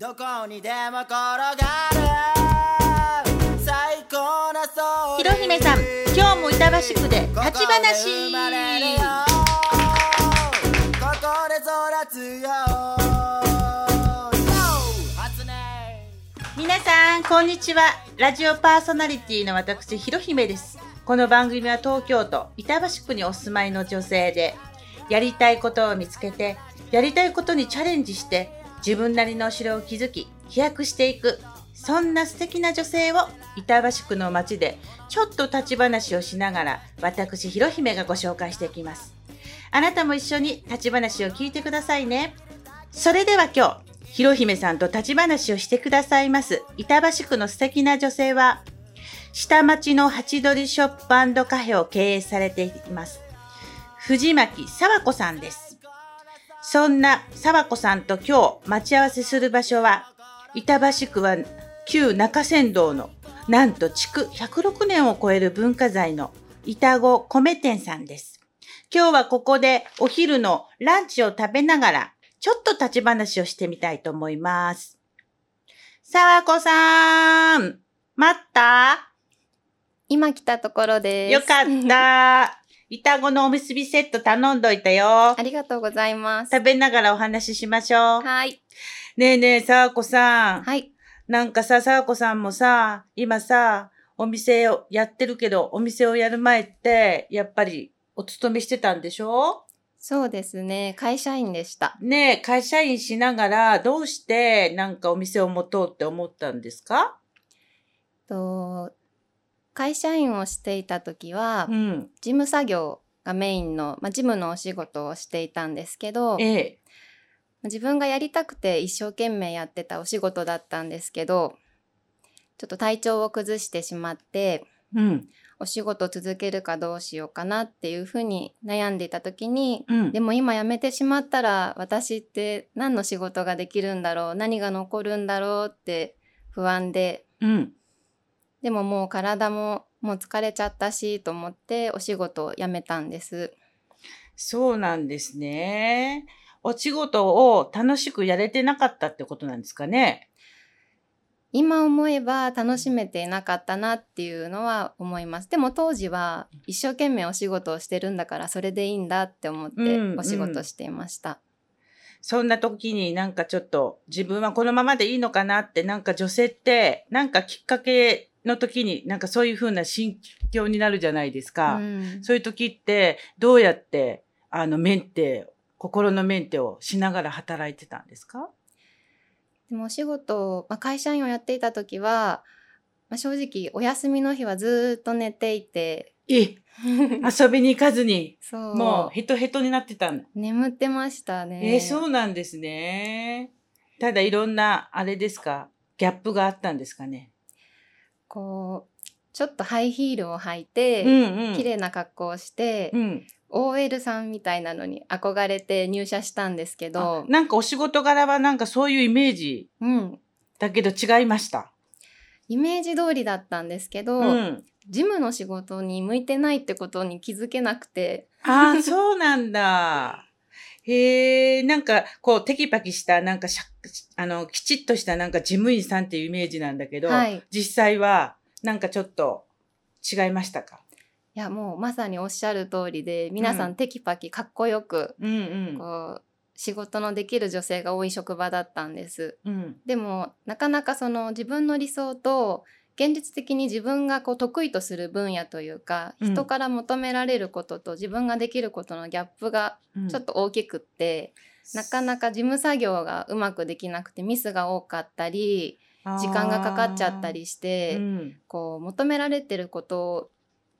[0.00, 1.58] どこにでも転がる
[3.58, 5.80] 最高なソひろひめさん
[6.16, 8.32] 今日も板橋区で立ち話。
[10.98, 11.70] ここで育
[12.10, 12.48] つよ。
[15.14, 15.48] 初音
[16.56, 17.82] 皆さんこんにちは。
[18.16, 20.78] ラジオパーソナリティの私ひろひめです。
[21.04, 24.54] この番組は東京都板橋区にお住まいの女性で
[25.10, 26.56] やりたいことを見つけて
[26.90, 31.38] やりたいことにチャレンジして自分なりのお城を築き飛躍していく
[31.74, 33.16] そんな素敵な女性を
[33.56, 39.14] 板橋区の街でちょっと立ち話をしながら私ひろひめがご紹介していきます。
[39.70, 42.34] あなたも一緒に立ち話を聞いてくださいね。
[42.90, 46.62] それでは今日ひろひめさんと立ち話をしてくださいます。
[46.76, 48.62] 板橋区の素敵な女性は
[49.32, 53.20] 下町のハチドリショップカフェを経営されています。
[53.98, 55.71] 藤巻沢子さんです。
[56.62, 60.06] そんな沢子さんと今日待ち合わせする場所は
[60.54, 61.36] 板橋区は
[61.86, 63.10] 旧中山道の
[63.48, 66.32] なんと築106年を超える文化財の
[66.64, 68.40] 板子米店さんです。
[68.94, 74.98] 今日はここでお昼のランチを食べながらちょっと立ち話をしてみたいと思います。
[76.02, 77.80] 沢子さん
[78.14, 79.12] 待った？
[80.08, 81.32] 今来たところです。
[81.32, 82.61] よかった。
[82.94, 85.42] 板子のおむすびセット頼んどいたよあ。
[85.42, 86.50] りがとうございます。
[86.54, 88.22] 食べながらお話ししましょう。
[88.22, 88.62] はい。
[89.16, 90.62] ねえねえ、さわこさん。
[90.62, 90.92] はい。
[91.26, 99.64] なんかさ、さわこさんもさ、今さ、お店をやってるけど、お店をやる前って、やっぱりお勤めしてたんでしょ？
[99.98, 100.94] そうですね。
[100.98, 101.96] 会社員でした。
[102.02, 107.16] ねえ、会社員しながら、どうしてなんかお店を持とうって思ったんですか？
[108.28, 108.92] と
[109.74, 112.10] 会社員をしていた時は、うん。
[112.20, 116.78] 事務作業がメインの、まあ、事務のお仕事をしていたんですけど、ええ。
[117.64, 121.54] 自分がやりたくて一生懸命やってたお仕事だったんですけど、
[122.58, 125.28] ちょっと体調を崩してしまって、うん。
[125.58, 130.12] お仕事続けるかどうしようかなっていうふうに悩んでいた時に、うん。
[130.12, 136.16] でも今辞めてしまったら私って何の仕事ができるんだろう何が残るんだろうって
[136.50, 137.72] 不安でうん。
[138.62, 143.52] でももう体ももう疲れちゃったしと思ってお仕事を辞めたんです
[144.36, 146.26] そうなんですね。
[146.62, 150.28] お仕事を楽しくやれてなかったってことなんですかね？
[151.52, 161.40] 今思えば楽しめていなかったなっていうのは思いますでも当時は一生懸命お仕事をしてるんだからそれでいいんだって思ってうんお仕事していました、
[162.22, 170.18] そんな時になんかちょっと自分はこのままでいいのかなってなんか女性ってなんかきっかけの時になんかそういう風な心
[170.50, 171.76] 境になるじゃないですか。
[171.76, 175.48] うんそういう時ってどうやってあのメンテ、
[175.78, 178.50] 心のメンテをしながら働いてたんですか？
[179.70, 182.42] でもお仕事を、まあ、会社員をやっていた時は、
[183.08, 190.24] まあ、正直お休みの日はずーっと寝ていてえ、遊びに行かずに、 そうもうヘトヘトになってたんだ。
[190.34, 191.74] 眠ってましたね。
[191.74, 193.50] えーそうなんですね。
[193.98, 197.31] ただいろんな、あれですか、ギャップがあったんですかね？
[198.32, 201.56] こうちょっとハイヒールを履いて、うんうん。
[201.56, 203.26] 綺麗な格好をして、うん。
[203.50, 210.18] OL さんみたいなのに憧れて入社したんですけあど、なんかお仕事柄はなんかそういうイメージうん、
[210.58, 211.70] だけど違いました？
[212.48, 214.64] イメージ通りだったんですけど、うん。
[214.88, 220.24] ジムの仕事に向いてないってことに気づけなくて、ああ、そうなんだ。
[220.82, 223.62] へえ、なんかこうテキパキしたなんかしゃ
[224.16, 229.44] あのきちっとしたなんか事務員さんっていうイメージなんだけど、はい実際はなんかちょっと
[230.12, 230.80] 違いましたか？
[231.34, 235.78] いやもうまさにおっしゃる通りで皆さうんんテキパキかっこよく、うんうん。
[235.78, 236.22] こう
[236.54, 239.38] 仕事のできる女性が多い職場だったんです。
[239.44, 242.64] うんでもなかなかその自分の理想と
[242.94, 246.32] 現実的に自分がこう得意とする分野というか、うん。
[246.32, 250.08] 人から求められることと自分ができることのギャップがうん。
[250.08, 251.32] ちょっと大きくって、
[251.74, 255.78] なかなか事務作業がうまくできなくてミスが多かったり
[256.18, 258.36] 時間がかかっちゃったりして、うん。
[258.48, 260.30] こう求められてること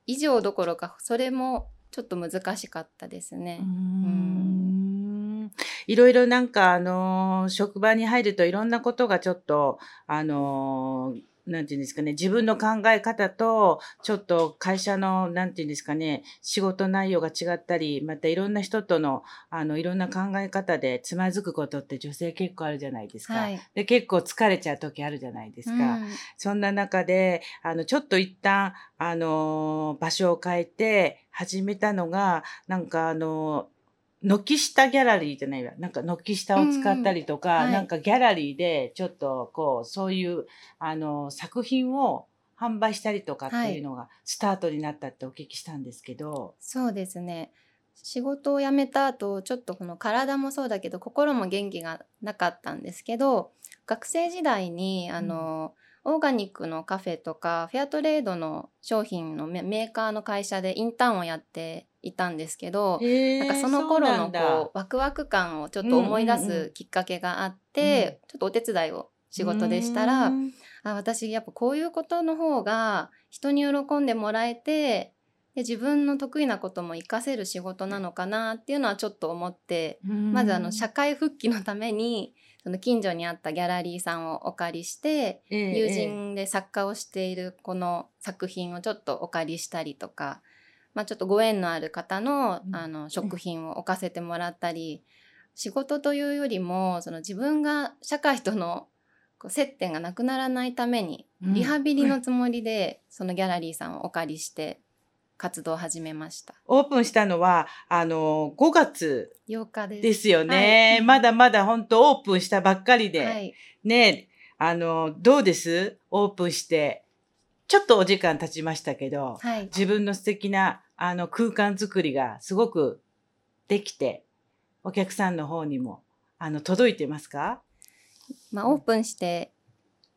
[0.06, 3.60] 以上どころかそれもちょっと難しかったですね。
[3.60, 5.52] うーん。
[5.86, 23.34] いろいろなんかあのー職場に入るといろんなことがちょっとあのーなんていうんですかね、自分の考え方と、ちょっと会社の、なんていうんですかね、仕事内容が違ったり、またいろんな人との、あの、いろんな考え方でつまずくことって女性結構あるじゃないですか。
[23.34, 25.94] はいで、結構疲れちゃう時あるじゃないですか。
[25.96, 33.81] うんそんな中で、あの、ちょっと一旦、あのー場所を変えて始めたのが、なんかあのー
[34.22, 35.72] 軒下ギャラリーじゃないわ。
[35.78, 37.64] なんか軒下を使ったりとか、うんうん。
[37.64, 37.72] はい。
[37.72, 40.46] なんかギャラリーでちょっとこう、そういう、
[40.78, 42.26] あの、作品を
[42.56, 46.54] 販売したりとかっていうのがスタートになったってお聞きしたんですけど。
[46.60, 47.52] そうですね。
[47.94, 53.52] 仕事を辞めた後ちょっとこの体もそうだけど心も元気がなかったんですけど
[53.86, 55.74] 学生時代にあの、
[56.04, 70.52] オーガニックのカフェとかフェアトレードの商品のメメーカーの会社でインターンをやっていたんですけど、なんかその頃のこうワクワク感をちょっと思い出すきっかけがあって、ちょっとお手伝いを仕事でしたら、うん。
[70.84, 75.14] あ私やっぱこういうことの方が人に喜んでもらえて
[75.54, 82.34] で自分の得意なことも活かせる仕事なのかなっていうのはちょっと思って、まずあの社会復帰のために
[82.64, 85.78] その近所にあったギャラリーさんをお借りして、ええ。
[85.78, 90.40] 友人で作家をしているこの作品をちょっとお借りしたりとか、
[90.94, 95.02] まあ、ちょっとご縁のある方のうんあの食品を置かせてもらったり、
[95.54, 98.88] 仕事というよりもその自分が社会との
[99.48, 104.80] 接点がなくならないためにうんリハビリのつもりでそのギャラリーさんをお借りして
[105.42, 106.54] 活動を始めました。
[106.66, 110.02] オープンしたのは、あの、5月8日です。
[110.02, 110.98] ですよね。
[110.98, 113.24] はいまだまだ本当オープンしたばっかりで。
[113.24, 113.52] はい、
[113.82, 115.98] ねあの、どうです？
[116.12, 117.02] オープンして。
[117.72, 123.00] ちょっとお時間経ちましたけど、はい、自分の素敵なあの空間づくりがすごく
[123.66, 124.26] できて、
[124.84, 126.02] お客さんの方にも
[126.38, 127.62] あの届いてますか？
[128.52, 129.52] まあ、オープンして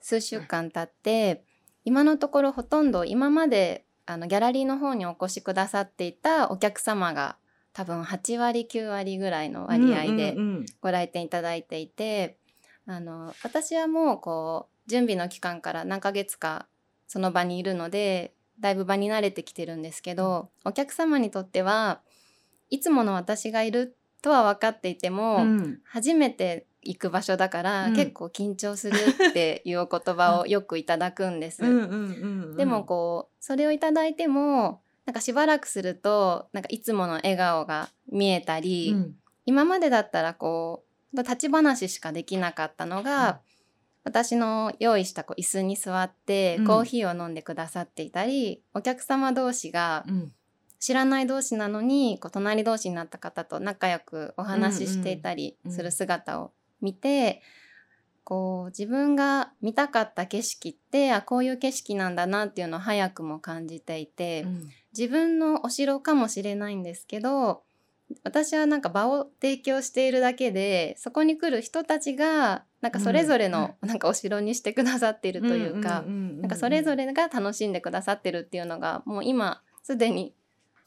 [0.02, 1.46] 数週間経って
[1.86, 7.38] 今のところほとんど今まであのギャラリーの方にお越しくださっていたお客様が
[7.72, 10.36] 多分8割9割ぐらいの割合で
[10.82, 12.38] ご来店いただいていて、
[12.86, 16.68] あの私はもうこう準備の期間から何ヶ月か
[17.08, 22.02] その場にいるのでだいぶ場に慣れてきてるんですけどお客様にとっては
[22.70, 25.80] いつもの私がいるとは分かっていても、うん。
[25.86, 27.96] 初めて行く場所だから、うん。
[27.96, 28.98] 結構緊張する
[29.30, 31.62] っていうお言葉を よくいただくんです。
[32.58, 39.16] でもこうそれをいただいてもなんかしばらくするとなんかいつもの笑顔が見えたり、うん。
[39.46, 43.55] 今までだったらこう立ち話しかできなかったのが、うん
[44.06, 46.66] 私の用意したこう椅子に座ってうん。
[46.66, 50.32] コーヒーを飲んでくださっていたり、お客様同士がうん。
[50.78, 57.42] 知らない同士なのにこう隣同士になった方と仲良くお話ししていたりする姿を見て、
[58.24, 64.70] こう自分が見たかった景色ってあこういう景色なんだなっていうのを早くも感じていて、うん。
[64.96, 67.64] 自分のお城かもしれないんですけど
[68.24, 80.36] 私はなんか場を提供しているだけでそこに来る人たちがなんかそれぞれのなんかお城にしてくださっているというか、なんかそれぞれが楽しんでくださってるっていうのがもう今すでに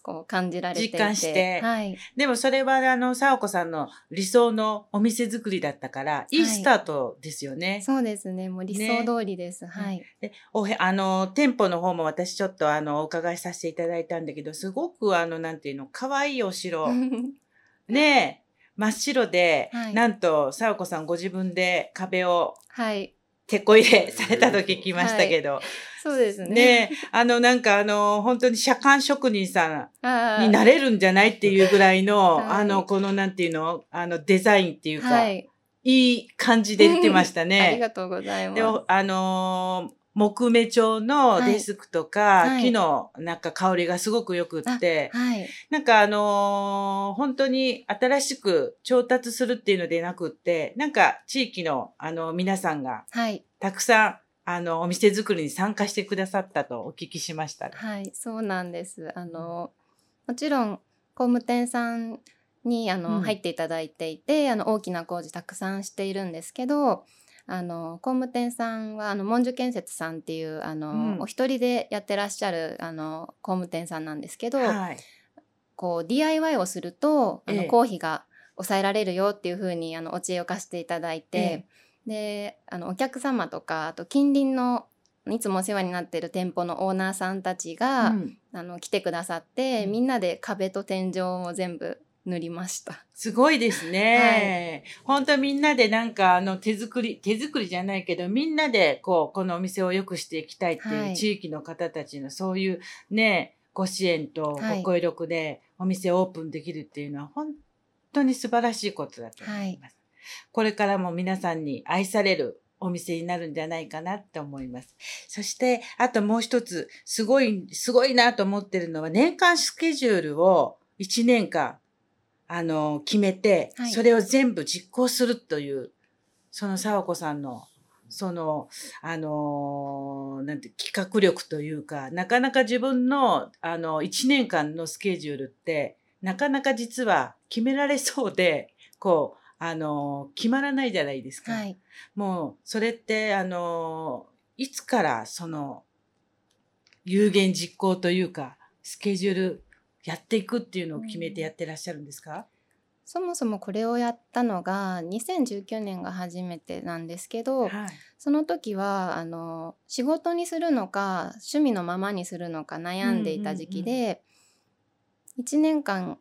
[0.08, 0.96] こう感じられていて。
[0.96, 1.60] 実感して。
[1.60, 6.40] はい、でもそれはあの、さおこさんの理想のお店作りだったから、い。
[6.40, 7.82] いスタートですよね。
[7.84, 8.48] そうですね。
[8.48, 16.88] もう理想通りです、はい、でおへあの、店舗の方も私ちょっとあの、お伺いさせていただいたんだけど、すごくあの、なんていうの、可愛いお城。
[17.88, 18.44] ねえ、
[18.76, 19.94] 真っ白で、はい。
[19.94, 23.14] なんと、さおこさんご自分で壁をはい
[23.48, 25.60] 手こ入れされたと聞きましたけど、
[26.02, 26.48] そうですね。
[26.48, 29.90] ねえ、あの、なんかあの、本当に車間職人さ
[30.38, 32.46] んになれるんじゃないっていうぐらいの、はい。
[32.60, 35.48] あの、このなんていうの、あの、デザインっていうか、、はい。
[35.84, 37.78] いい感じで出てました ありね。
[37.80, 38.56] がとうございます。
[38.56, 42.62] で、おあのー木目調のデスクとか、はい。
[42.62, 45.48] 木のなんか香りがすごくよくって、はい。
[45.70, 53.44] なんかあのー本当に新しく調達するっていうのでなくって、なんか地域のあの皆さんがはい。
[53.60, 57.70] たくさんあのお店作りに参加してくださったとお聞きしました。
[57.72, 59.12] はい、そうなんです。
[59.14, 59.70] あの、
[60.26, 60.80] もちろん
[61.14, 62.18] 工務店さん
[62.64, 63.22] にあの、うん。
[63.22, 67.04] 入っていただいていて、あの大きな工事たくさんしているんですけど、
[67.50, 71.20] あの工務店さんはあの文殊建設さんっていうあの、うん。
[71.20, 74.98] お一人でやってらっしゃるあの工務店さんなんですけど、はい。
[75.74, 77.68] こう DIY をするとあの、ええ。
[77.68, 78.24] 公費が
[78.56, 81.64] 抑えられるよっていうふうにあのお知恵を貸していただいて、
[82.06, 84.84] であのお客様とかあと近隣の
[85.30, 88.38] いつもお世話になっている店舗のオーナーさんたちが、うん。
[88.52, 89.92] あの来てくださって、うん。
[89.92, 93.04] みんなで壁と天井を全部塗りました。
[93.14, 94.84] すごいですね。
[95.04, 102.80] 本当みんなでなんかあの手作り、手作りじゃないけど、みんなでこう、このお店を良くしていきたいってはいいう地域の方たちのそういう
[103.10, 107.52] ね、ご支援とはいご協力でお店をオープンできるっていうのは本
[108.12, 109.96] 当に素晴らしいことだと思います。
[110.52, 114.94] これからも皆さんに愛されるお店になるんじゃないかなって思います。
[115.26, 121.78] そして、あともう一つ、すごい、すごいなと思ってるのは、年間スケジュールを1年間
[122.48, 125.92] あの、決めて、はいそれを全部実行するという、
[126.50, 127.68] その沢子さんの、
[128.08, 128.68] その、
[129.02, 141.52] あのーなんて、企画力というか、なかなか自分の、あの、1年間のスケジュールって、なかなか実は決められそうで、こう、あのー決まらないじゃないですか。
[141.52, 141.78] はい。
[142.14, 144.26] もう、それって、あの、
[144.56, 145.84] いつから、その、
[147.04, 149.64] 有言実行というか、スケジュール
[150.08, 152.46] やっていくっていうのを決めてやってらっしゃるんですか、
[153.04, 157.88] そもそもこれをやったのが2019年が初めてなんですけど、はい。
[158.16, 164.22] その時はあの仕事にするのか趣味のままにするのか悩んでいた時期で、
[165.38, 166.18] 1年間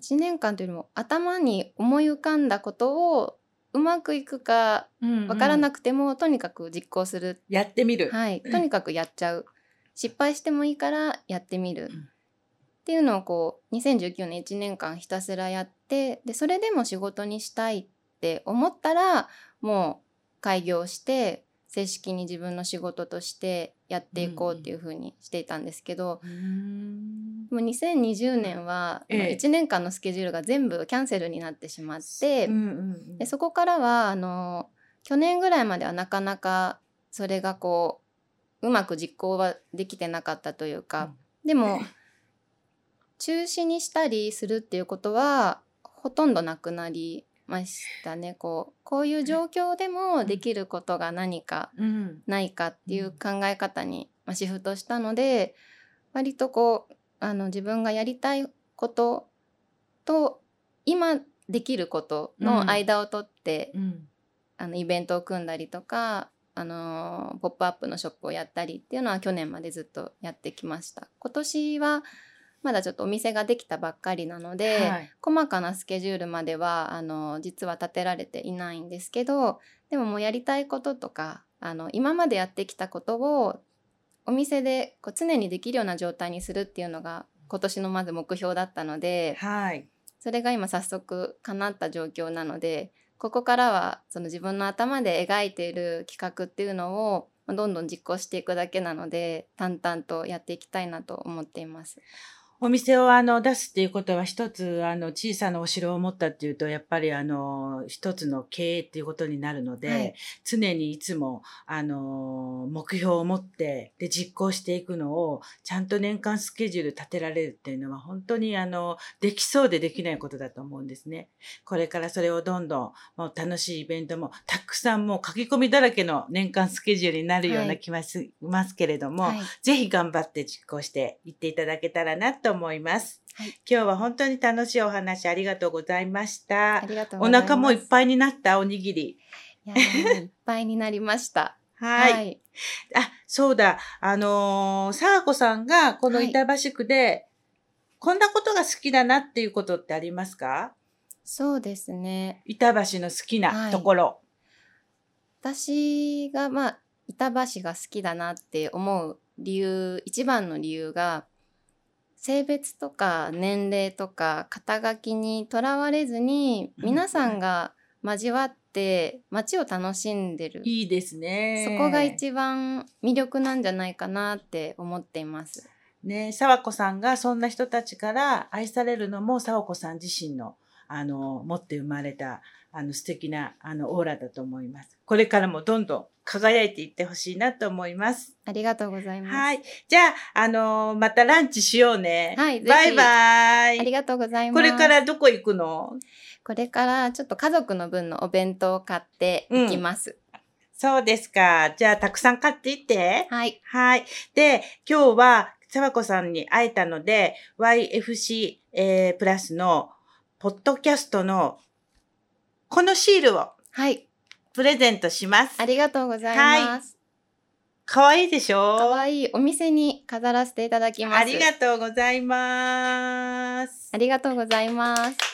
[0.00, 3.36] 1年間というよりも頭に思い浮かんだことを
[3.72, 4.86] うまくいくか
[5.28, 8.10] わからなくくても、とにかく実行する、やってみる。
[8.10, 9.46] はい、とにかくやっちゃう。
[9.96, 12.08] 失敗してもいいからやってみる、うん
[12.84, 17.86] っていうのをこう2019年1年間ひたすらやってでそれでも仕事にしたいっ
[18.20, 19.30] て思ったら
[19.62, 27.48] もう開業して正式に自分の仕事としてやっていこうっていう風にしていたんですけど、うーん。
[27.50, 29.34] もう2020年はええ。
[29.34, 32.48] 1年間のスケジュールが全部キャンセルになってしまって、
[33.18, 34.68] でそこからはあの
[35.02, 36.78] 去年ぐらいまではなかなか
[37.10, 38.02] それがこ
[38.62, 41.12] ううまく実行はできてなかったというか、
[41.44, 41.80] でも
[43.18, 48.34] 中止にしたりするっていうことはほとんどなくなりましたね。
[48.34, 52.22] こうこういう状況でもできることが何かうん。
[52.26, 55.54] ないかっていう考え方に、まあ、シフトしたので
[56.12, 59.28] 割とこうあの自分がやりたいこと
[60.04, 60.40] と
[60.84, 64.08] 今できることの間を取って、うん。
[64.56, 71.08] あのイベントを組んだりとか、あのーポップアップのショップをやったりっていうのは去年までずっとやってきました。
[71.18, 72.02] 今年は
[72.64, 79.58] まだちょっとお店ができたばっかりなので、はい細かなスケジュールまではあの実は立てられていないんですけど
[79.90, 83.60] でももうやりたいこととかあの今までやってきたことを
[84.26, 89.88] お店でこう常にできるような状態にするっていうのが今年のまず目標だったのではい。
[90.18, 102.00] それが今早速叶った状況なのでここからはその自分の頭で描いている企画っていうのをまあどんどん実行していくだけなので淡々とやっていきたいなと思っています。
[102.64, 121.28] お店をあの出すっていうことは一つあの小さなお城を持ったっていうとやっぱりあの一つの経営っていうことになるので、はい常にいつもあの目標を持ってで実行していくのをちゃんと年間スケジュール立てられるっていうのは本当にあのできそうでできないことだと思うんですね。
[121.64, 133.22] これからそれをどんどんもう楽しいイベントもたくさんもう書き込みだらけの年間スケジュールになるようはない気がしますけれども、はいぜひ頑張って実行していっていただけたらなと思います。
[133.34, 136.86] はい今日は本当に楽しいお話ありがとうございましたあ。
[136.86, 137.24] りがとうお。
[137.24, 139.18] 腹もいっぱいになったおにぎり。
[139.66, 141.58] いやーいっぱいになりました。
[141.74, 142.32] はい。
[142.32, 142.40] い。
[142.94, 143.78] あ、そうだ。
[144.00, 147.26] あのー、さわこさんがこのはい板橋区で、
[147.98, 150.74] こんなことが好きだなっていうことってありますか？
[151.24, 152.42] そうですね。
[152.44, 154.20] 板橋の好きなところ。
[155.40, 161.26] 私がまあ板橋が好きだなって思う理由一番の理由が
[162.24, 171.66] 性別とか年齢とか肩書きにとらわれずにうん皆さんが交わって街を楽しんでる、いいですね。
[171.68, 175.68] そこが一番魅力なんじゃないかなって思っています。
[176.02, 180.56] ね、沢子さんがそんな人たちから愛されるのも沢子さん自身の
[180.88, 182.40] あの持って生まれた
[182.76, 184.98] あの素敵なあのオーラだと思います。
[185.04, 188.34] これからもどんどん輝いていってほしいなと思います。
[188.44, 189.36] ありがとうございます。
[189.36, 189.62] はい。
[189.88, 192.34] じゃあ、あのまたランチしようね。
[192.36, 193.80] はいバイバイ。
[193.80, 194.60] ありがとうございます。
[194.60, 195.92] これからどこ行くの？
[196.42, 200.18] これからちょっと家族の分のお弁当を買っていきます。
[200.76, 201.72] そうですか。
[201.76, 203.28] じゃあ、たくさん買っていって。
[203.30, 203.60] はい。
[203.64, 204.04] はい。
[204.34, 209.90] で、今日は、沢子さんに会えたので、YFC、えープラスの、
[210.38, 211.58] ポッドキャストの、
[212.68, 214.06] このシールをはい。
[214.52, 215.64] プレゼントしますあ。
[215.64, 216.96] りがとうございます。
[217.86, 218.78] かわいいでしょ？
[218.78, 221.18] かわいいお店に飾らせていただきます。
[221.18, 223.90] ありがとうございます。
[223.92, 225.33] ありがとうございます。